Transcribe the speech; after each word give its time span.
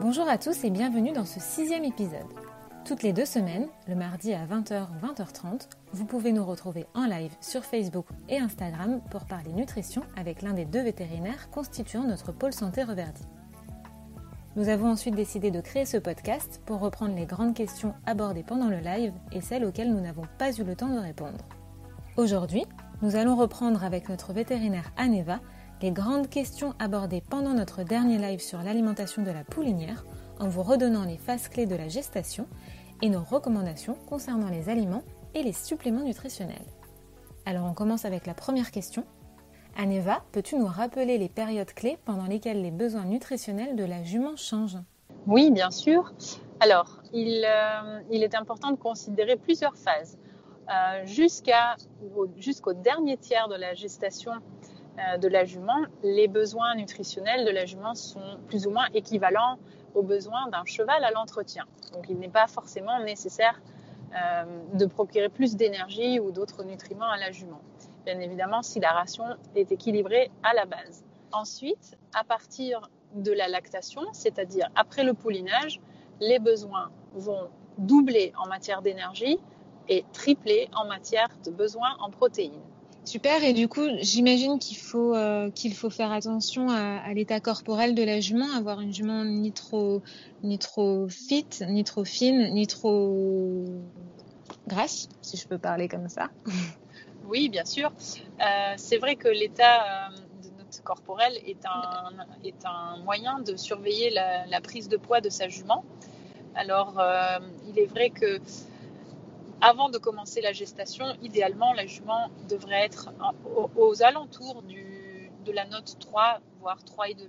Bonjour 0.00 0.26
à 0.26 0.38
tous 0.38 0.64
et 0.64 0.70
bienvenue 0.70 1.12
dans 1.12 1.26
ce 1.26 1.40
sixième 1.40 1.84
épisode. 1.84 2.24
Toutes 2.86 3.02
les 3.02 3.12
deux 3.12 3.26
semaines, 3.26 3.68
le 3.86 3.94
mardi 3.94 4.32
à 4.32 4.46
20h 4.46 4.86
ou 4.88 5.06
20h30, 5.06 5.68
vous 5.92 6.06
pouvez 6.06 6.32
nous 6.32 6.42
retrouver 6.42 6.86
en 6.94 7.04
live 7.04 7.34
sur 7.42 7.66
Facebook 7.66 8.06
et 8.30 8.38
Instagram 8.38 9.02
pour 9.10 9.26
parler 9.26 9.52
nutrition 9.52 10.00
avec 10.16 10.40
l'un 10.40 10.54
des 10.54 10.64
deux 10.64 10.80
vétérinaires 10.80 11.50
constituant 11.50 12.04
notre 12.04 12.32
pôle 12.32 12.54
santé 12.54 12.82
Reverdy. 12.82 13.24
Nous 14.56 14.70
avons 14.70 14.90
ensuite 14.90 15.16
décidé 15.16 15.50
de 15.50 15.60
créer 15.60 15.84
ce 15.84 15.98
podcast 15.98 16.62
pour 16.64 16.80
reprendre 16.80 17.14
les 17.14 17.26
grandes 17.26 17.54
questions 17.54 17.92
abordées 18.06 18.42
pendant 18.42 18.70
le 18.70 18.78
live 18.78 19.12
et 19.32 19.42
celles 19.42 19.66
auxquelles 19.66 19.92
nous 19.92 20.00
n'avons 20.00 20.24
pas 20.38 20.50
eu 20.58 20.64
le 20.64 20.76
temps 20.76 20.94
de 20.94 20.98
répondre. 20.98 21.44
Aujourd'hui, 22.16 22.64
nous 23.02 23.16
allons 23.16 23.36
reprendre 23.36 23.84
avec 23.84 24.08
notre 24.08 24.32
vétérinaire 24.32 24.92
Aneva 24.96 25.40
les 25.82 25.92
grandes 25.92 26.28
questions 26.28 26.74
abordées 26.78 27.22
pendant 27.30 27.54
notre 27.54 27.84
dernier 27.84 28.18
live 28.18 28.40
sur 28.40 28.62
l'alimentation 28.62 29.22
de 29.22 29.30
la 29.30 29.44
poulinière 29.44 30.04
en 30.38 30.48
vous 30.48 30.62
redonnant 30.62 31.04
les 31.04 31.16
phases 31.16 31.48
clés 31.48 31.66
de 31.66 31.74
la 31.74 31.88
gestation 31.88 32.46
et 33.00 33.08
nos 33.08 33.22
recommandations 33.22 33.96
concernant 34.06 34.50
les 34.50 34.68
aliments 34.68 35.04
et 35.34 35.42
les 35.42 35.52
suppléments 35.52 36.04
nutritionnels. 36.04 36.66
Alors 37.46 37.64
on 37.64 37.72
commence 37.72 38.04
avec 38.04 38.26
la 38.26 38.34
première 38.34 38.70
question. 38.70 39.04
Aneva, 39.76 40.22
peux-tu 40.32 40.56
nous 40.56 40.66
rappeler 40.66 41.16
les 41.16 41.28
périodes 41.28 41.72
clés 41.72 41.98
pendant 42.04 42.26
lesquelles 42.26 42.60
les 42.60 42.70
besoins 42.70 43.04
nutritionnels 43.04 43.76
de 43.76 43.84
la 43.84 44.02
jument 44.02 44.36
changent? 44.36 44.82
Oui, 45.26 45.50
bien 45.50 45.70
sûr. 45.70 46.12
Alors, 46.60 47.00
il, 47.12 47.44
euh, 47.46 48.00
il, 48.10 48.22
est 48.22 48.34
important 48.34 48.70
de 48.70 48.76
considérer 48.76 49.36
plusieurs 49.36 49.76
phases. 49.76 50.18
Euh, 50.68 51.06
Jusqu'au 51.06 52.72
dernier 52.74 53.16
tiers 53.16 53.48
de 53.48 53.54
la 53.54 53.74
gestation 53.74 54.32
de 55.18 55.28
la 55.28 55.44
jument, 55.44 55.86
les 56.02 56.28
besoins 56.28 56.74
nutritionnels 56.74 57.44
de 57.44 57.50
la 57.50 57.66
jument 57.66 57.94
sont 57.94 58.38
plus 58.48 58.66
ou 58.66 58.70
moins 58.70 58.86
équivalents 58.94 59.58
aux 59.94 60.02
besoins 60.02 60.48
d'un 60.48 60.64
cheval 60.64 61.04
à 61.04 61.10
l'entretien. 61.10 61.64
Donc 61.92 62.06
il 62.08 62.18
n'est 62.18 62.28
pas 62.28 62.46
forcément 62.46 62.98
nécessaire 63.00 63.60
euh, 64.14 64.44
de 64.74 64.86
procurer 64.86 65.28
plus 65.28 65.56
d'énergie 65.56 66.18
ou 66.18 66.32
d'autres 66.32 66.64
nutriments 66.64 67.08
à 67.08 67.16
la 67.16 67.30
jument. 67.30 67.60
Bien 68.04 68.18
évidemment, 68.18 68.62
si 68.62 68.80
la 68.80 68.90
ration 68.90 69.24
est 69.54 69.70
équilibrée 69.70 70.30
à 70.42 70.54
la 70.54 70.64
base. 70.64 71.04
Ensuite, 71.32 71.96
à 72.14 72.24
partir 72.24 72.90
de 73.14 73.32
la 73.32 73.46
lactation, 73.46 74.02
c'est-à-dire 74.12 74.68
après 74.74 75.04
le 75.04 75.14
poulinage, 75.14 75.80
les 76.20 76.38
besoins 76.38 76.90
vont 77.14 77.48
doubler 77.78 78.32
en 78.36 78.48
matière 78.48 78.82
d'énergie 78.82 79.38
et 79.88 80.04
tripler 80.12 80.68
en 80.74 80.86
matière 80.86 81.28
de 81.44 81.50
besoins 81.50 81.96
en 82.00 82.10
protéines. 82.10 82.60
Super. 83.04 83.42
Et 83.42 83.52
du 83.52 83.66
coup, 83.66 83.86
j'imagine 84.00 84.58
qu'il 84.58 84.76
faut 84.76 85.14
euh, 85.14 85.50
qu'il 85.50 85.74
faut 85.74 85.90
faire 85.90 86.12
attention 86.12 86.68
à, 86.70 87.12
l'état 87.14 87.40
corporel 87.40 87.94
de 87.94 88.02
la 88.02 88.20
jument, 88.20 88.50
avoir 88.54 88.80
une 88.80 88.92
jument 88.92 89.24
ni 89.24 89.52
trop 89.52 90.02
ni 90.42 90.58
trop 90.58 91.08
fit, 91.08 91.48
ni 91.66 91.82
trop 91.84 92.04
fine, 92.04 92.52
ni 92.52 92.66
trop 92.66 93.64
grasse, 94.68 95.08
si 95.22 95.36
je 95.36 95.46
peux 95.48 95.58
parler 95.58 95.88
comme 95.88 96.08
ça. 96.08 96.30
Oui, 97.28 97.48
bien 97.48 97.64
sûr. 97.64 97.92
Euh, 98.40 98.74
c'est 98.76 98.96
vrai 98.96 99.14
que 99.14 99.28
l'état 99.28 100.08
euh, 100.08 100.16
de 100.42 100.48
notre 100.58 100.82
corporel 100.82 101.32
est 101.46 101.64
un 101.64 102.10
est 102.42 102.64
un 102.64 102.96
moyen 103.04 103.38
de 103.38 103.54
surveiller 103.54 104.10
la, 104.10 104.46
la 104.46 104.60
prise 104.60 104.88
de 104.88 104.96
poids 104.96 105.20
de 105.20 105.28
sa 105.28 105.46
jument. 105.46 105.84
Alors, 106.56 107.00
il 107.68 107.78
est 107.78 107.86
vrai 107.86 108.10
que 108.10 108.40
avant 109.60 109.90
de 109.90 109.98
commencer 109.98 110.40
la 110.40 110.52
gestation, 110.52 111.04
idéalement, 111.22 111.72
la 111.74 111.86
jument 111.86 112.30
devrait 112.48 112.84
être 112.84 113.10
aux, 113.76 114.02
alentours 114.02 114.62
de 114.62 115.52
la 115.52 115.66
note 115.66 115.96
3, 115.98 116.40
voire 116.60 116.78
3,5. 116.84 117.28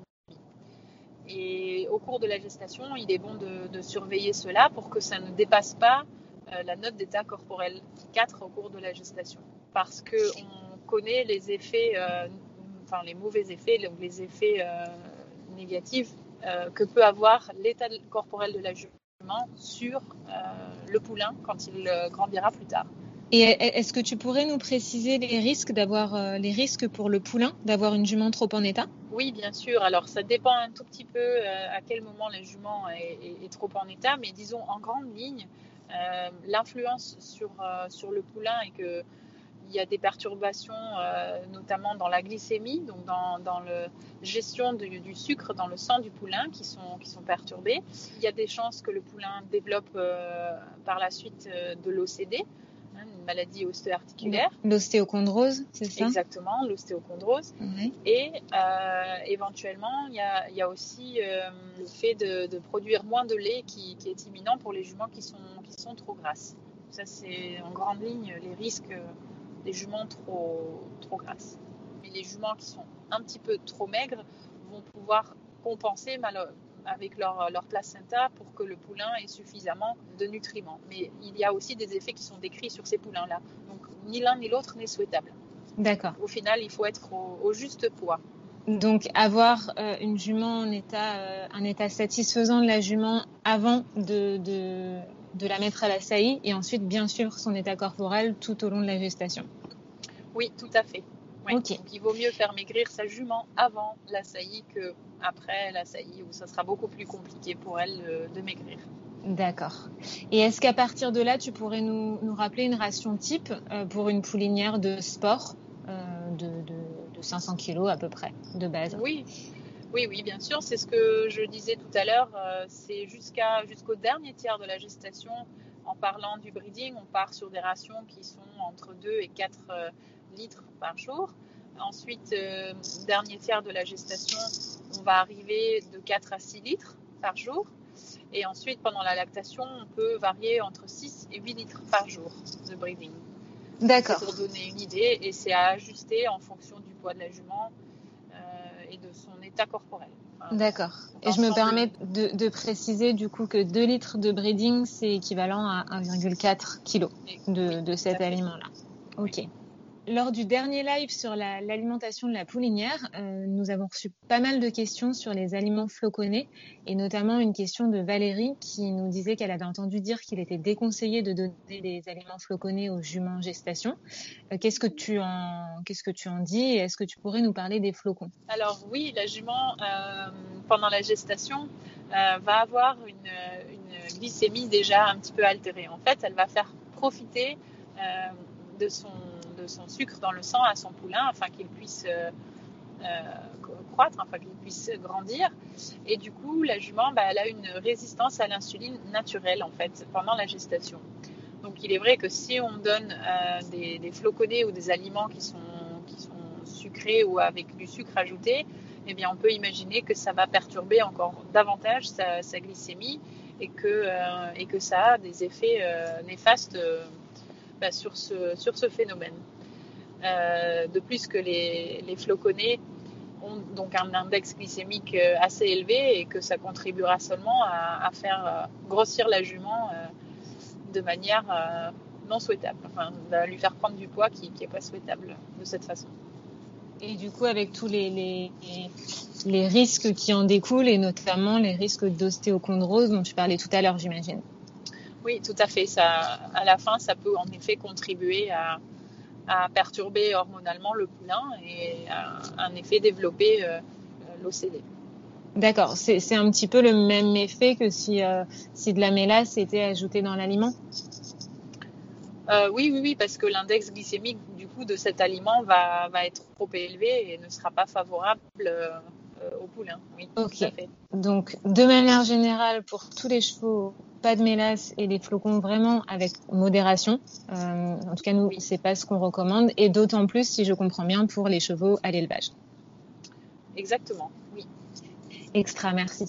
Et 1.27 1.87
au 1.89 1.99
cours 1.99 2.19
de 2.19 2.27
la 2.27 2.39
gestation, 2.39 2.95
il 2.95 3.11
est 3.11 3.17
bon 3.17 3.35
de, 3.35 3.81
surveiller 3.81 4.33
cela 4.33 4.69
pour 4.73 4.89
que 4.89 4.99
ça 4.99 5.19
ne 5.19 5.31
dépasse 5.31 5.75
pas 5.75 6.03
euh, 6.51 6.63
la 6.63 6.75
note 6.75 6.95
d'état 6.95 7.23
corporel 7.23 7.81
4 8.13 8.43
au 8.43 8.49
cours 8.49 8.69
de 8.69 8.79
la 8.79 8.93
gestation. 8.93 9.41
Parce 9.73 10.01
qu'on 10.01 10.77
connaît 10.87 11.23
les 11.23 11.51
effets, 11.51 11.93
euh, 11.95 12.27
enfin 12.83 13.01
les 13.03 13.13
mauvais 13.13 13.51
effets, 13.51 13.77
donc 13.77 13.99
les 13.99 14.21
effets 14.21 14.57
euh, 14.59 14.85
négatifs 15.55 16.11
que 16.73 16.83
peut 16.85 17.03
avoir 17.05 17.51
l'état 17.59 17.85
corporel 18.09 18.51
de 18.53 18.59
la 18.59 18.73
jument 18.73 19.00
sur 19.55 20.01
euh, 20.29 20.31
le 20.89 20.99
poulain 20.99 21.33
quand 21.43 21.67
il 21.67 21.87
euh, 21.87 22.09
grandira 22.09 22.51
plus 22.51 22.65
tard. 22.65 22.85
Et 23.33 23.43
est-ce 23.43 23.93
que 23.93 24.01
tu 24.01 24.17
pourrais 24.17 24.45
nous 24.45 24.57
préciser 24.57 25.17
les 25.17 25.39
risques 25.39 25.71
d'avoir 25.71 26.15
euh, 26.15 26.37
les 26.37 26.51
risques 26.51 26.89
pour 26.89 27.09
le 27.09 27.21
poulain 27.21 27.53
d'avoir 27.63 27.93
une 27.93 28.05
jument 28.05 28.29
trop 28.29 28.49
en 28.51 28.61
état? 28.61 28.87
Oui, 29.13 29.31
bien 29.31 29.53
sûr. 29.53 29.81
Alors 29.83 30.09
ça 30.09 30.21
dépend 30.21 30.53
un 30.53 30.69
tout 30.69 30.83
petit 30.83 31.05
peu 31.05 31.37
à 31.47 31.79
quel 31.81 32.01
moment 32.01 32.27
la 32.27 32.41
jument 32.41 32.89
est, 32.89 33.51
trop 33.51 33.69
en 33.75 33.87
état, 33.87 34.17
mais 34.17 34.31
disons 34.33 34.61
en 34.67 34.79
grande 34.79 35.15
ligne, 35.15 35.47
l'influence 36.47 37.17
sur 37.19 37.51
sur 37.89 38.11
le 38.11 38.21
poulain 38.21 38.59
est 38.65 38.71
que 38.71 39.03
il 39.71 39.77
y 39.77 39.79
a 39.79 39.85
des 39.85 39.97
perturbations, 39.97 40.73
euh, 40.73 41.39
notamment 41.53 41.95
dans 41.95 42.09
la 42.09 42.21
glycémie, 42.21 42.81
donc 42.81 43.05
dans, 43.05 43.39
dans 43.39 43.61
la 43.61 43.87
gestion 44.21 44.73
du, 44.73 45.15
sucre 45.15 45.53
dans 45.53 45.67
le 45.67 45.77
sang 45.77 45.99
du 45.99 46.09
poulain 46.09 46.49
qui 46.51 46.63
sont, 46.63 46.97
qui 46.99 47.09
sont 47.09 47.21
perturbées. 47.21 47.81
Il 48.17 48.23
y 48.23 48.27
a 48.27 48.31
des 48.31 48.47
chances 48.47 48.81
que 48.81 48.91
le 48.91 49.01
poulain 49.01 49.41
développe 49.49 49.89
euh, 49.95 50.57
par 50.85 50.99
la 50.99 51.09
suite 51.09 51.47
euh, 51.51 51.75
de 51.75 51.89
l'OCD, 51.89 52.43
hein, 52.97 53.05
une 53.17 53.25
maladie 53.25 53.65
ostéo-articulaire. 53.65 54.49
L'ostéochondrose, 54.65 55.63
c'est 55.71 55.85
ça? 55.85 56.05
Exactement, 56.05 56.65
l'ostéochondrose. 56.67 57.53
Et 58.05 58.31
éventuellement, 59.25 60.07
il 60.09 60.15
y, 60.15 60.19
a, 60.19 60.49
il 60.49 60.55
y 60.55 60.61
a 60.61 60.67
aussi 60.67 61.19
le 61.79 61.85
fait 61.85 62.15
de, 62.15 62.47
de, 62.47 62.59
produire 62.59 63.05
moins 63.05 63.25
de 63.25 63.35
lait 63.35 63.63
qui, 63.65 63.95
qui, 63.95 64.09
est 64.09 64.25
imminent 64.27 64.57
pour 64.57 64.73
les 64.73 64.83
juments 64.83 65.07
qui 65.07 65.21
sont, 65.21 65.37
qui 65.63 65.81
sont 65.81 65.95
trop 65.95 66.13
grasses. 66.13 66.57
Ça, 66.89 67.03
c'est 67.05 67.61
en 67.61 67.71
grande 67.71 68.01
ligne 68.01 68.35
les 68.43 68.53
risques 68.55 68.93
des 69.61 69.73
juments 69.73 70.05
trop, 70.07 70.81
trop 71.01 71.17
grasses. 71.17 71.57
Mais 72.01 72.09
les 72.09 72.23
juments 72.23 72.55
qui 72.57 72.65
sont 72.65 72.85
un 73.11 73.21
petit 73.21 73.39
peu 73.39 73.57
trop 73.65 73.87
maigres 73.87 74.23
vont 74.71 74.81
pouvoir 74.93 75.35
compenser 75.63 76.17
avec 76.85 77.17
leur, 77.17 77.49
leur 77.51 77.63
placenta 77.65 78.29
pour 78.35 78.53
que 78.53 78.63
le 78.63 78.75
poulain 78.75 79.09
ait 79.23 79.27
suffisamment 79.27 79.95
de 80.17 80.25
nutriments. 80.25 80.79
Mais 80.89 81.11
il 81.21 81.37
y 81.37 81.43
a 81.43 81.53
aussi 81.53 81.75
des 81.75 81.95
effets 81.95 82.13
qui 82.13 82.23
sont 82.23 82.37
décrits 82.37 82.69
sur 82.69 82.87
ces 82.87 82.97
poulains-là. 82.97 83.39
Donc 83.69 83.81
ni 84.07 84.19
l'un 84.19 84.37
ni 84.37 84.49
l'autre 84.49 84.77
n'est 84.77 84.87
souhaitable. 84.87 85.31
D'accord. 85.77 86.13
Au 86.21 86.27
final, 86.27 86.59
il 86.61 86.69
faut 86.69 86.85
être 86.85 87.09
au, 87.13 87.53
juste 87.53 87.89
poids. 87.91 88.19
Donc 88.67 89.07
avoir 89.15 89.71
euh, 89.77 89.95
une 90.01 90.17
jument 90.17 90.59
en 90.59 90.71
état, 90.71 91.15
euh, 91.15 91.47
un 91.51 91.63
état 91.63 91.89
satisfaisant 91.89 92.61
de 92.61 92.67
la 92.67 92.79
jument 92.79 93.25
avant 93.43 93.83
de, 93.95 94.37
de, 94.37 94.99
de 95.35 95.47
la 95.47 95.59
mettre 95.59 95.83
à 95.83 95.87
la 95.87 95.99
saillie 95.99 96.39
et 96.43 96.53
ensuite 96.53 96.87
bien 96.87 97.07
suivre 97.07 97.37
son 97.37 97.55
état 97.55 97.75
corporel 97.75 98.35
tout 98.35 98.63
au 98.63 98.69
long 98.69 98.81
de 98.81 98.87
la 98.87 98.99
gestation. 98.99 99.45
Oui, 100.35 100.51
tout 100.57 100.69
à 100.73 100.83
fait. 100.83 101.03
Donc 101.49 101.69
il 101.91 101.99
vaut 101.99 102.13
mieux 102.13 102.31
faire 102.31 102.53
maigrir 102.53 102.87
sa 102.89 103.07
jument 103.07 103.45
avant 103.57 103.95
la 104.09 104.23
saillie 104.23 104.63
que 104.73 104.93
après 105.23 105.71
la 105.71 105.85
saillie 105.85 106.23
où 106.27 106.31
ça 106.31 106.47
sera 106.47 106.63
beaucoup 106.63 106.87
plus 106.87 107.05
compliqué 107.05 107.55
pour 107.55 107.79
elle 107.79 107.99
euh, 108.07 108.27
de 108.35 108.41
maigrir. 108.41 108.77
D'accord. 109.25 109.89
Et 110.31 110.39
est-ce 110.39 110.59
qu'à 110.61 110.73
partir 110.73 111.11
de 111.11 111.21
là, 111.21 111.37
tu 111.37 111.51
pourrais 111.51 111.81
nous, 111.81 112.17
nous 112.23 112.33
rappeler 112.33 112.63
une 112.63 112.75
ration 112.75 113.17
type 113.17 113.53
euh, 113.71 113.85
pour 113.85 114.09
une 114.09 114.21
poulinière 114.21 114.79
de 114.79 114.99
sport 114.99 115.55
euh, 115.87 116.29
de, 116.37 116.47
de, 116.47 117.17
de 117.17 117.21
500 117.21 117.55
kg 117.55 117.87
à 117.87 117.97
peu 117.97 118.09
près, 118.09 118.33
de 118.55 118.67
base? 118.67 118.97
Oui, 118.99 119.25
oui, 119.93 120.07
oui, 120.07 120.23
bien 120.23 120.39
sûr. 120.39 120.63
C'est 120.63 120.77
ce 120.77 120.87
que 120.87 121.27
je 121.29 121.43
disais 121.43 121.75
tout 121.75 121.97
à 121.97 122.05
l'heure. 122.05 122.29
Euh, 122.35 122.65
c'est 122.67 123.07
jusqu'à 123.07 123.65
jusqu'au 123.65 123.95
dernier 123.95 124.33
tiers 124.33 124.57
de 124.57 124.65
la 124.65 124.77
gestation. 124.77 125.31
En 125.85 125.95
parlant 125.95 126.37
du 126.37 126.51
breeding, 126.51 126.95
on 126.95 127.05
part 127.05 127.33
sur 127.33 127.49
des 127.49 127.59
rations 127.59 128.05
qui 128.07 128.23
sont 128.23 128.39
entre 128.59 128.93
2 128.93 129.19
et 129.21 129.27
4 129.27 129.59
euh, 129.69 129.89
litres 130.37 130.63
par 130.79 130.97
jour. 130.97 131.33
Ensuite, 131.79 132.33
euh, 132.33 132.73
dernier 133.07 133.37
tiers 133.37 133.63
de 133.63 133.71
la 133.71 133.83
gestation, 133.83 134.37
on 134.99 135.03
va 135.03 135.19
arriver 135.19 135.83
de 135.91 135.99
4 135.99 136.33
à 136.33 136.39
6 136.39 136.61
litres 136.61 136.97
par 137.21 137.35
jour. 137.35 137.65
Et 138.33 138.45
ensuite, 138.45 138.79
pendant 138.81 139.01
la 139.01 139.15
lactation, 139.15 139.63
on 139.63 139.85
peut 139.87 140.17
varier 140.17 140.61
entre 140.61 140.87
6 140.87 141.27
et 141.33 141.39
8 141.39 141.53
litres 141.53 141.81
par 141.91 142.07
jour 142.07 142.31
de 142.69 142.75
breeding. 142.75 143.11
D'accord. 143.81 144.19
Pour 144.19 144.33
donner 144.35 144.67
une 144.69 144.79
idée, 144.79 145.17
et 145.21 145.31
c'est 145.31 145.51
à 145.51 145.69
ajuster 145.69 146.27
en 146.27 146.39
fonction 146.39 146.79
du 146.79 146.93
poids 147.01 147.13
de 147.13 147.19
la 147.19 147.31
jument, 147.31 147.71
et 148.91 148.97
de 148.97 149.11
son 149.13 149.41
état 149.41 149.65
corporel. 149.65 150.09
D'accord. 150.51 150.91
Et 151.23 151.31
je 151.31 151.39
me 151.39 151.53
permets 151.53 151.91
de, 152.01 152.49
préciser 152.49 153.13
du 153.13 153.29
coup 153.29 153.47
que 153.47 153.63
2 153.63 153.85
litres 153.85 154.17
de 154.17 154.31
breeding, 154.31 154.85
c'est 154.85 155.15
équivalent 155.15 155.65
à 155.65 155.85
1,4 155.91 156.81
kg 156.83 157.07
de, 157.47 157.81
de 157.81 157.95
cet 157.95 158.21
aliment-là. 158.21 158.65
Ok. 159.17 159.41
Lors 160.11 160.33
du 160.33 160.43
dernier 160.43 160.83
live 160.83 161.09
sur 161.09 161.37
l'alimentation 161.37 162.27
de 162.27 162.33
la 162.33 162.43
poulinière, 162.43 163.07
euh, 163.15 163.45
nous 163.47 163.69
avons 163.69 163.87
reçu 163.87 164.09
pas 164.27 164.41
mal 164.41 164.59
de 164.59 164.67
questions 164.67 165.13
sur 165.13 165.31
les 165.31 165.55
aliments 165.55 165.87
floconnés 165.87 166.49
et 166.85 166.95
notamment 166.95 167.39
une 167.39 167.53
question 167.53 167.87
de 167.87 167.97
Valérie 167.99 168.51
qui 168.59 168.91
nous 168.91 169.07
disait 169.07 169.37
qu'elle 169.37 169.51
avait 169.51 169.63
entendu 169.63 170.01
dire 170.01 170.19
qu'il 170.19 170.41
était 170.41 170.57
déconseillé 170.57 171.21
de 171.21 171.31
donner 171.31 171.53
des 171.81 172.03
aliments 172.07 172.39
floconnés 172.39 172.89
aux 172.89 173.01
juments 173.01 173.37
en 173.37 173.41
gestation. 173.41 173.95
Euh, 174.51 174.57
qu'est-ce 174.57 174.81
que 174.81 174.87
tu 174.87 175.17
en 175.17 176.39
dis 176.41 176.61
et 176.61 176.77
est-ce 176.79 176.97
que 176.97 177.05
tu 177.05 177.17
pourrais 177.17 177.41
nous 177.41 177.53
parler 177.53 177.79
des 177.79 177.93
flocons? 177.93 178.31
Alors 178.49 178.83
oui, 178.91 179.13
la 179.15 179.27
jument 179.27 179.77
euh, 179.79 180.29
pendant 180.67 180.89
la 180.89 181.01
gestation 181.01 181.69
va 182.09 182.55
avoir 182.57 182.97
une, 183.07 184.19
glycémie 184.19 184.67
déjà 184.67 185.05
un 185.07 185.17
petit 185.19 185.31
peu 185.31 185.45
altérée. 185.45 185.87
En 185.87 185.99
fait, 186.05 186.19
elle 186.23 186.33
va 186.33 186.47
faire 186.47 186.69
profiter 186.97 187.57
de, 188.77 188.89
son, 188.89 189.07
son 189.67 189.87
sucre 189.87 190.19
dans 190.19 190.31
le 190.31 190.41
sang 190.41 190.63
à 190.63 190.75
son 190.75 190.91
poulain 190.91 191.27
afin 191.29 191.47
qu'il 191.47 191.67
puisse 191.67 192.05
croître, 193.93 194.19
afin 194.19 194.39
qu'il 194.39 194.55
puisse 194.61 194.91
grandir. 195.01 195.49
Et 196.05 196.17
du 196.17 196.31
coup, 196.31 196.63
la 196.63 196.77
jument, 196.79 197.11
bah, 197.13 197.23
elle 197.29 197.37
a 197.37 197.47
une 197.47 197.67
résistance 197.83 198.39
à 198.39 198.47
l'insuline 198.47 198.97
naturelle 199.11 199.63
en 199.63 199.71
fait 199.71 200.07
pendant 200.13 200.35
la 200.35 200.45
gestation. 200.45 200.99
Donc 201.63 201.83
il 201.83 201.91
est 201.91 201.97
vrai 201.97 202.17
que 202.17 202.29
si 202.29 202.59
on 202.59 202.77
donne 202.77 203.11
euh, 203.11 203.61
des, 203.69 203.99
des, 203.99 204.11
floconnés 204.11 204.65
ou 204.65 204.71
des 204.71 204.89
aliments 204.89 205.27
qui 205.27 205.41
sont, 205.41 205.57
sucrés 206.63 207.23
ou 207.23 207.37
avec 207.37 207.75
du 207.75 207.85
sucre 207.85 208.11
ajouté, 208.15 208.65
eh 209.05 209.13
bien 209.13 209.29
on 209.31 209.35
peut 209.35 209.51
imaginer 209.51 210.01
que 210.01 210.15
ça 210.15 210.31
va 210.31 210.47
perturber 210.47 211.01
encore 211.01 211.43
davantage 211.53 212.07
sa, 212.07 212.59
glycémie 212.59 213.19
et 213.59 213.67
que, 213.67 213.87
euh, 213.87 214.51
et 214.55 214.65
que 214.65 214.79
ça 214.79 215.13
a 215.13 215.17
des 215.17 215.43
effets 215.43 215.79
euh, 215.81 216.21
néfastes 216.23 216.77
bah, 217.79 217.91
sur, 217.91 218.15
ce, 218.15 218.55
sur 218.55 218.77
ce 218.77 218.89
phénomène. 218.89 219.33
De 220.21 220.99
plus 220.99 221.27
que 221.27 221.37
les, 221.37 222.03
les 222.05 222.15
floconnés 222.15 222.79
ont 223.43 223.57
donc 223.75 223.95
un 223.95 224.13
index 224.13 224.55
glycémique 224.55 225.15
assez 225.39 225.65
élevé 225.65 226.19
et 226.19 226.25
que 226.25 226.41
ça 226.41 226.57
contribuera 226.57 227.19
seulement 227.19 227.63
à, 227.63 228.07
à 228.07 228.11
faire 228.11 228.69
grossir 228.87 229.27
la 229.27 229.41
jument 229.41 229.89
de 230.91 231.01
manière 231.01 231.43
euh, 231.49 231.91
non 232.29 232.39
souhaitable, 232.39 232.79
enfin, 232.85 233.11
va 233.29 233.45
lui 233.45 233.57
faire 233.57 233.73
prendre 233.73 233.95
du 233.95 234.07
poids 234.07 234.29
qui 234.29 234.51
n'est 234.59 234.67
pas 234.67 234.81
souhaitable 234.81 235.35
de 235.59 235.65
cette 235.65 235.83
façon. 235.83 236.07
Et 237.01 237.15
du 237.15 237.31
coup, 237.31 237.45
avec 237.45 237.71
tous 237.71 237.87
les, 237.87 238.09
les, 238.09 238.51
les, 239.45 239.67
risques 239.67 240.13
qui 240.13 240.33
en 240.33 240.43
découlent, 240.43 240.87
et 240.87 240.99
notamment 240.99 241.57
les 241.57 241.73
risques 241.73 242.05
d'ostéochondrose 242.05 243.09
dont 243.09 243.23
tu 243.23 243.33
parlais 243.33 243.57
tout 243.57 243.69
à 243.71 243.81
l'heure, 243.81 243.97
j'imagine. 243.97 244.41
Oui, 245.25 245.41
tout 245.43 245.55
à 245.57 245.67
fait. 245.67 245.87
Ça, 245.87 246.03
à 246.53 246.63
la 246.63 246.77
fin, 246.77 246.99
ça 246.99 247.15
peut 247.15 247.35
en 247.37 247.45
effet 247.51 247.75
contribuer 247.75 248.51
à, 248.51 248.79
à 249.51 249.67
perturber 249.69 250.33
hormonalement 250.33 250.93
le 250.93 251.07
poulain 251.07 251.43
et 251.65 252.09
à, 252.09 252.39
en 252.69 252.75
effet 252.75 252.99
développer 252.99 253.65
euh, 253.65 253.79
l'OCD. 254.41 254.81
D'accord, 255.55 255.97
c'est 255.97 256.35
un 256.35 256.49
petit 256.49 256.67
peu 256.67 256.81
le 256.81 256.93
même 256.93 257.35
effet 257.35 257.75
que 257.75 257.89
si, 257.89 258.23
euh, 258.23 258.45
si 258.73 258.93
de 258.93 259.01
la 259.01 259.11
mélasse 259.11 259.57
était 259.57 259.83
ajoutée 259.83 260.21
dans 260.21 260.35
l'aliment? 260.35 260.73
Euh, 262.49 262.69
oui, 262.71 262.89
oui, 262.93 263.01
oui, 263.01 263.15
parce 263.15 263.37
que 263.37 263.47
l'index 263.47 263.91
glycémique 263.91 264.39
du 264.57 264.67
coup 264.67 264.85
de 264.85 264.95
cet 264.95 265.19
aliment 265.19 265.61
va, 265.63 266.07
va, 266.07 266.25
être 266.25 266.41
trop 266.55 266.69
élevé 266.73 267.33
et 267.33 267.37
ne 267.37 267.49
sera 267.49 267.69
pas 267.69 267.85
favorable 267.85 268.39
euh, 268.65 268.89
au 269.61 269.67
poulain. 269.67 269.97
Oui, 270.17 270.27
ok. 270.35 270.71
Donc, 271.13 271.57
de 271.65 271.83
manière 271.83 272.23
générale, 272.23 272.83
pour 272.83 273.09
tous 273.09 273.27
les 273.27 273.41
chevaux, 273.41 273.93
pas 274.21 274.35
de 274.35 274.43
mélasse 274.43 274.93
et 274.97 275.07
des 275.07 275.19
flocons 275.19 275.59
vraiment 275.59 276.03
avec 276.07 276.31
modération. 276.51 277.19
Euh, 277.49 277.53
en 277.53 278.15
tout 278.15 278.23
cas, 278.23 278.33
nous, 278.33 278.49
c'est 278.59 278.81
pas 278.81 278.95
ce 278.95 279.05
qu'on 279.05 279.19
recommande. 279.19 279.71
Et 279.77 279.89
d'autant 279.89 280.27
plus, 280.27 280.47
si 280.47 280.63
je 280.63 280.73
comprends 280.73 281.05
bien, 281.05 281.25
pour 281.25 281.47
les 281.47 281.59
chevaux 281.59 281.97
à 282.03 282.11
l'élevage. 282.11 282.51
Exactement. 283.75 284.31
Extra, 285.53 285.91
merci. 285.91 286.25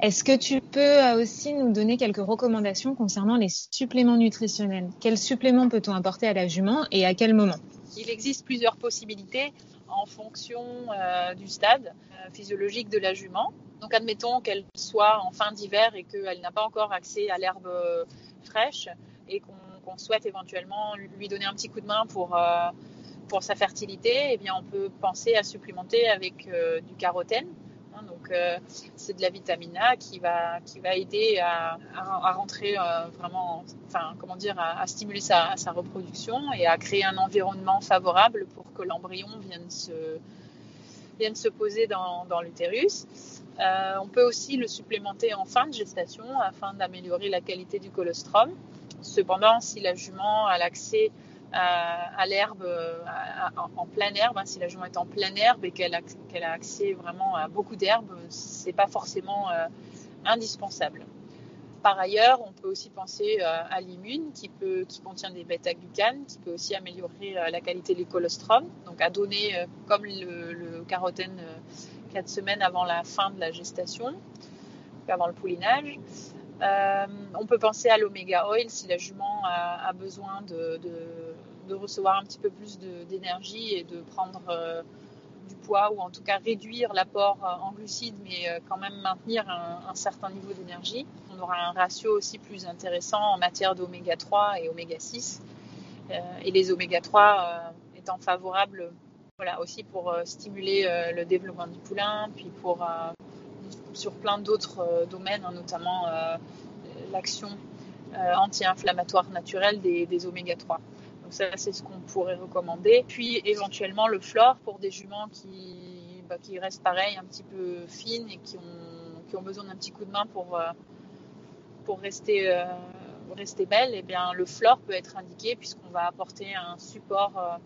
Est-ce 0.00 0.24
que 0.24 0.34
tu 0.34 0.62
peux 0.62 1.20
aussi 1.20 1.52
nous 1.52 1.72
donner 1.72 1.98
quelques 1.98 2.24
recommandations 2.24 2.94
concernant 2.94 3.36
les 3.36 3.48
suppléments 3.50 4.16
nutritionnels? 4.16 4.88
Quels 5.00 5.18
suppléments 5.18 5.68
peut-on 5.68 5.92
apporter 5.92 6.26
à 6.26 6.32
la 6.32 6.48
jument 6.48 6.86
et 6.90 7.04
à 7.04 7.12
quel 7.12 7.34
moment? 7.34 7.56
Il 7.98 8.08
existe 8.08 8.46
plusieurs 8.46 8.76
possibilités 8.76 9.52
en 9.88 10.06
fonction 10.06 10.64
euh, 10.90 11.34
du 11.34 11.48
stade 11.48 11.86
euh, 11.86 12.30
physiologique 12.32 12.88
de 12.88 12.98
la 12.98 13.12
jument. 13.12 13.52
Donc 13.82 13.92
admettons 13.92 14.40
qu'elle 14.40 14.64
soit 14.74 15.20
en 15.22 15.32
fin 15.32 15.52
d'hiver 15.52 15.94
et 15.94 16.04
qu'elle 16.04 16.40
n'a 16.40 16.50
pas 16.50 16.64
encore 16.64 16.92
accès 16.94 17.28
à 17.28 17.36
l'herbe 17.36 17.66
euh, 17.66 18.04
fraîche 18.42 18.88
et 19.28 19.40
qu'on 19.40 19.98
souhaite 19.98 20.24
éventuellement 20.24 20.94
lui 21.18 21.28
donner 21.28 21.44
un 21.44 21.52
petit 21.52 21.68
coup 21.68 21.80
de 21.80 21.86
main 21.86 22.06
pour, 22.08 22.36
pour 23.28 23.42
sa 23.42 23.54
fertilité, 23.54 24.32
eh 24.32 24.36
bien 24.36 24.52
on 24.58 24.62
peut 24.62 24.90
penser 25.00 25.34
à 25.34 25.42
supplémenter 25.42 26.08
avec 26.08 26.48
du 26.86 26.94
carotène 26.94 27.46
euh, 28.32 28.58
c'est 28.96 29.16
de 29.16 29.22
la 29.22 29.30
vitamine 29.30 29.76
A 29.76 29.96
qui 29.96 30.18
va, 30.18 30.60
qui 30.64 30.80
va 30.80 30.94
aider 30.96 31.38
à, 31.42 31.78
à, 31.96 32.32
rentrer 32.32 32.76
euh, 32.78 33.06
vraiment, 33.18 33.64
enfin, 33.86 34.14
comment 34.18 34.36
dire, 34.36 34.56
à, 34.58 34.86
stimuler 34.86 35.20
sa, 35.20 35.52
sa, 35.56 35.72
reproduction 35.72 36.52
et 36.52 36.66
à 36.66 36.76
créer 36.78 37.04
un 37.04 37.16
environnement 37.16 37.80
favorable 37.80 38.46
pour 38.54 38.64
que 38.74 38.82
l'embryon 38.82 39.28
vienne 39.40 39.70
se, 39.70 40.18
vienne 41.18 41.34
se 41.34 41.48
poser 41.48 41.86
dans, 41.86 42.24
dans 42.26 42.40
l'utérus. 42.40 43.06
Euh, 43.60 43.96
on 44.00 44.08
peut 44.08 44.24
aussi 44.24 44.56
le 44.56 44.66
supplémenter 44.66 45.34
en 45.34 45.44
fin 45.44 45.66
de 45.66 45.72
gestation 45.72 46.24
afin 46.40 46.74
d'améliorer 46.74 47.28
la 47.28 47.40
qualité 47.40 47.78
du 47.78 47.90
colostrum. 47.90 48.50
Cependant, 49.02 49.60
si 49.60 49.80
la 49.80 49.94
jument 49.94 50.46
a 50.46 50.58
l'accès 50.58 51.10
à, 51.52 52.26
l'herbe 52.26 52.66
en, 53.76 53.86
pleine 53.86 54.16
herbe. 54.16 54.38
Hein, 54.38 54.44
si 54.44 54.58
la 54.58 54.68
jument 54.68 54.84
est 54.84 54.96
en 54.96 55.06
pleine 55.06 55.36
herbe 55.36 55.64
et 55.64 55.70
qu'elle 55.70 55.94
a, 55.94 56.00
qu'elle 56.28 56.44
a 56.44 56.52
accès 56.52 56.92
vraiment 56.92 57.36
à 57.36 57.48
beaucoup 57.48 57.76
d'herbe, 57.76 58.10
c'est 58.28 58.72
pas 58.72 58.86
forcément 58.86 59.50
euh, 59.50 59.66
indispensable. 60.24 61.06
Par 61.82 61.98
ailleurs, 61.98 62.40
on 62.46 62.52
peut 62.52 62.68
aussi 62.68 62.90
penser 62.90 63.38
euh, 63.40 63.62
à 63.68 63.80
l'immune 63.80 64.32
qui, 64.32 64.48
peut, 64.48 64.84
qui 64.88 65.00
contient 65.00 65.30
des 65.30 65.44
bêta-glucanes, 65.44 66.24
qui 66.26 66.38
peut 66.38 66.54
aussi 66.54 66.74
améliorer 66.74 67.36
euh, 67.36 67.50
la 67.50 67.60
qualité 67.60 67.94
du 67.94 68.06
colostrum, 68.06 68.64
donc 68.86 69.00
à 69.00 69.10
donner 69.10 69.66
comme 69.86 70.04
le, 70.04 70.52
le 70.52 70.84
carotène 70.84 71.40
4 72.12 72.28
semaines 72.28 72.62
avant 72.62 72.84
la 72.84 73.02
fin 73.02 73.30
de 73.30 73.40
la 73.40 73.50
gestation, 73.50 74.14
avant 75.08 75.26
le 75.26 75.32
poulinage. 75.32 75.98
Euh, 76.62 77.06
on 77.34 77.46
peut 77.46 77.58
penser 77.58 77.88
à 77.88 77.98
l'oméga 77.98 78.46
oil 78.48 78.70
si 78.70 78.86
la 78.86 78.96
jument 78.96 79.42
a, 79.44 79.92
besoin 79.92 80.42
de, 80.42 80.80
recevoir 81.74 82.18
un 82.18 82.24
petit 82.24 82.38
peu 82.38 82.50
plus 82.50 82.78
d'énergie 83.08 83.74
et 83.74 83.84
de 83.84 84.02
prendre 84.02 84.42
euh, 84.50 84.82
du 85.48 85.54
poids 85.56 85.90
ou 85.90 86.00
en 86.00 86.10
tout 86.10 86.22
cas 86.22 86.38
réduire 86.44 86.92
l'apport 86.92 87.38
euh, 87.42 87.64
en 87.64 87.72
glucides 87.72 88.14
mais 88.22 88.60
quand 88.68 88.76
même 88.76 88.94
maintenir 89.00 89.48
un, 89.48 89.94
certain 89.94 90.30
niveau 90.30 90.52
d'énergie. 90.52 91.06
On 91.34 91.42
aura 91.42 91.56
un 91.56 91.72
ratio 91.72 92.16
aussi 92.16 92.38
plus 92.38 92.66
intéressant 92.66 93.20
en 93.20 93.38
matière 93.38 93.74
d'oméga 93.74 94.16
3 94.16 94.60
et 94.60 94.68
oméga 94.68 94.96
6 94.98 95.42
et 96.44 96.50
les 96.50 96.70
oméga 96.70 97.00
3 97.00 97.72
étant 97.96 98.18
favorables 98.18 98.92
voilà, 99.38 99.60
aussi 99.60 99.82
pour 99.82 100.14
stimuler 100.24 100.86
le 101.14 101.24
développement 101.24 101.66
du 101.66 101.78
poulain 101.78 102.28
puis 102.36 102.50
pour 102.60 102.86
sur 103.94 104.12
plein 104.12 104.38
d'autres 104.38 104.80
euh, 104.80 105.06
domaines, 105.06 105.44
hein, 105.44 105.52
notamment 105.52 106.06
euh, 106.08 106.36
l'action 107.10 107.48
euh, 108.14 108.34
anti-inflammatoire 108.36 109.28
naturelle 109.30 109.80
des, 109.80 110.26
oméga 110.26 110.56
3. 110.56 110.76
Donc 111.22 111.32
ça, 111.32 111.44
c'est 111.56 111.72
ce 111.72 111.82
qu'on 111.82 112.00
pourrait 112.00 112.34
recommander. 112.34 113.04
Puis 113.06 113.40
éventuellement 113.44 114.08
le 114.08 114.20
flore 114.20 114.56
pour 114.64 114.78
des 114.78 114.90
juments 114.90 115.28
qui, 115.30 116.22
bah, 116.28 116.36
qui 116.40 116.58
restent 116.58 116.82
pareil, 116.82 117.16
un 117.16 117.24
petit 117.24 117.42
peu 117.42 117.86
fines 117.88 118.28
et 118.28 118.38
qui 118.38 118.56
ont, 118.58 119.20
qui 119.28 119.36
ont 119.36 119.42
besoin 119.42 119.64
d'un 119.64 119.76
petit 119.76 119.92
coup 119.92 120.04
de 120.04 120.10
main 120.10 120.26
pour, 120.32 120.60
pour 121.84 122.00
rester, 122.00 122.64
rester 123.36 123.64
belles. 123.66 123.94
Et 123.94 123.98
eh 123.98 124.02
bien, 124.02 124.32
le 124.34 124.44
flore 124.44 124.78
peut 124.78 124.92
être 124.92 125.16
indiqué 125.16 125.56
puisqu'on 125.56 125.88
va 125.90 126.06
apporter 126.06 126.54
un 126.54 126.76
support 126.76 127.58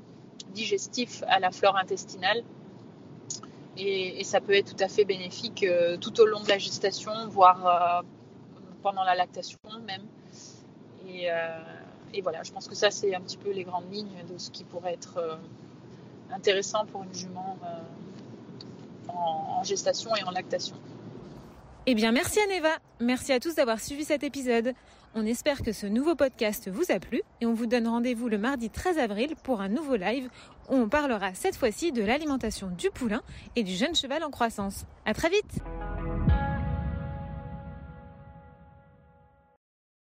digestif 0.50 1.24
à 1.26 1.40
la 1.40 1.50
flore 1.50 1.76
intestinale 1.76 2.44
et, 3.78 4.24
ça 4.24 4.40
peut 4.40 4.54
être 4.54 4.74
tout 4.74 4.82
à 4.82 4.88
fait 4.88 5.04
bénéfique 5.04 5.62
euh, 5.62 5.96
tout 5.96 6.20
au 6.20 6.26
long 6.26 6.40
de 6.40 6.48
la 6.48 6.58
gestation, 6.58 7.12
voire 7.28 7.66
euh, 7.66 8.06
pendant 8.82 9.04
la 9.04 9.14
lactation 9.14 9.58
même. 9.86 10.02
Euh, 11.06 11.58
et, 12.14 12.22
voilà, 12.22 12.42
je 12.42 12.52
pense 12.52 12.68
que 12.68 12.74
ça, 12.74 12.90
c'est 12.90 13.14
un 13.14 13.20
petit 13.20 13.36
peu 13.36 13.50
les 13.50 13.64
grandes 13.64 13.92
lignes 13.92 14.24
de 14.30 14.38
ce 14.38 14.50
qui 14.50 14.64
pourrait 14.64 14.94
être 14.94 15.38
intéressant 16.30 16.86
pour 16.86 17.02
une 17.02 17.14
jument 17.14 17.58
en, 19.08 19.58
en 19.58 19.62
gestation 19.62 20.14
et 20.16 20.24
en 20.24 20.30
lactation. 20.30 20.76
Eh 21.86 21.94
bien, 21.94 22.10
merci 22.10 22.40
à 22.40 22.46
Neva. 22.46 22.70
Merci 22.98 23.32
à 23.32 23.40
tous 23.40 23.54
d'avoir 23.54 23.80
suivi 23.80 24.04
cet 24.04 24.24
épisode. 24.24 24.72
On 25.14 25.24
espère 25.24 25.62
que 25.62 25.72
ce 25.72 25.86
nouveau 25.86 26.14
podcast 26.14 26.68
vous 26.68 26.90
a 26.90 26.98
plu 26.98 27.22
et 27.40 27.46
on 27.46 27.54
vous 27.54 27.66
donne 27.66 27.86
rendez-vous 27.86 28.28
le 28.28 28.38
mardi 28.38 28.70
13 28.70 28.98
avril 28.98 29.34
pour 29.44 29.60
un 29.60 29.68
nouveau 29.68 29.96
live 29.96 30.28
où 30.68 30.74
on 30.74 30.88
parlera 30.88 31.34
cette 31.34 31.56
fois-ci 31.56 31.92
de 31.92 32.02
l'alimentation 32.02 32.68
du 32.68 32.90
poulain 32.90 33.22
et 33.54 33.62
du 33.62 33.74
jeune 33.74 33.94
cheval 33.94 34.24
en 34.24 34.30
croissance. 34.30 34.84
À 35.04 35.14
très 35.14 35.28
vite! 35.30 35.60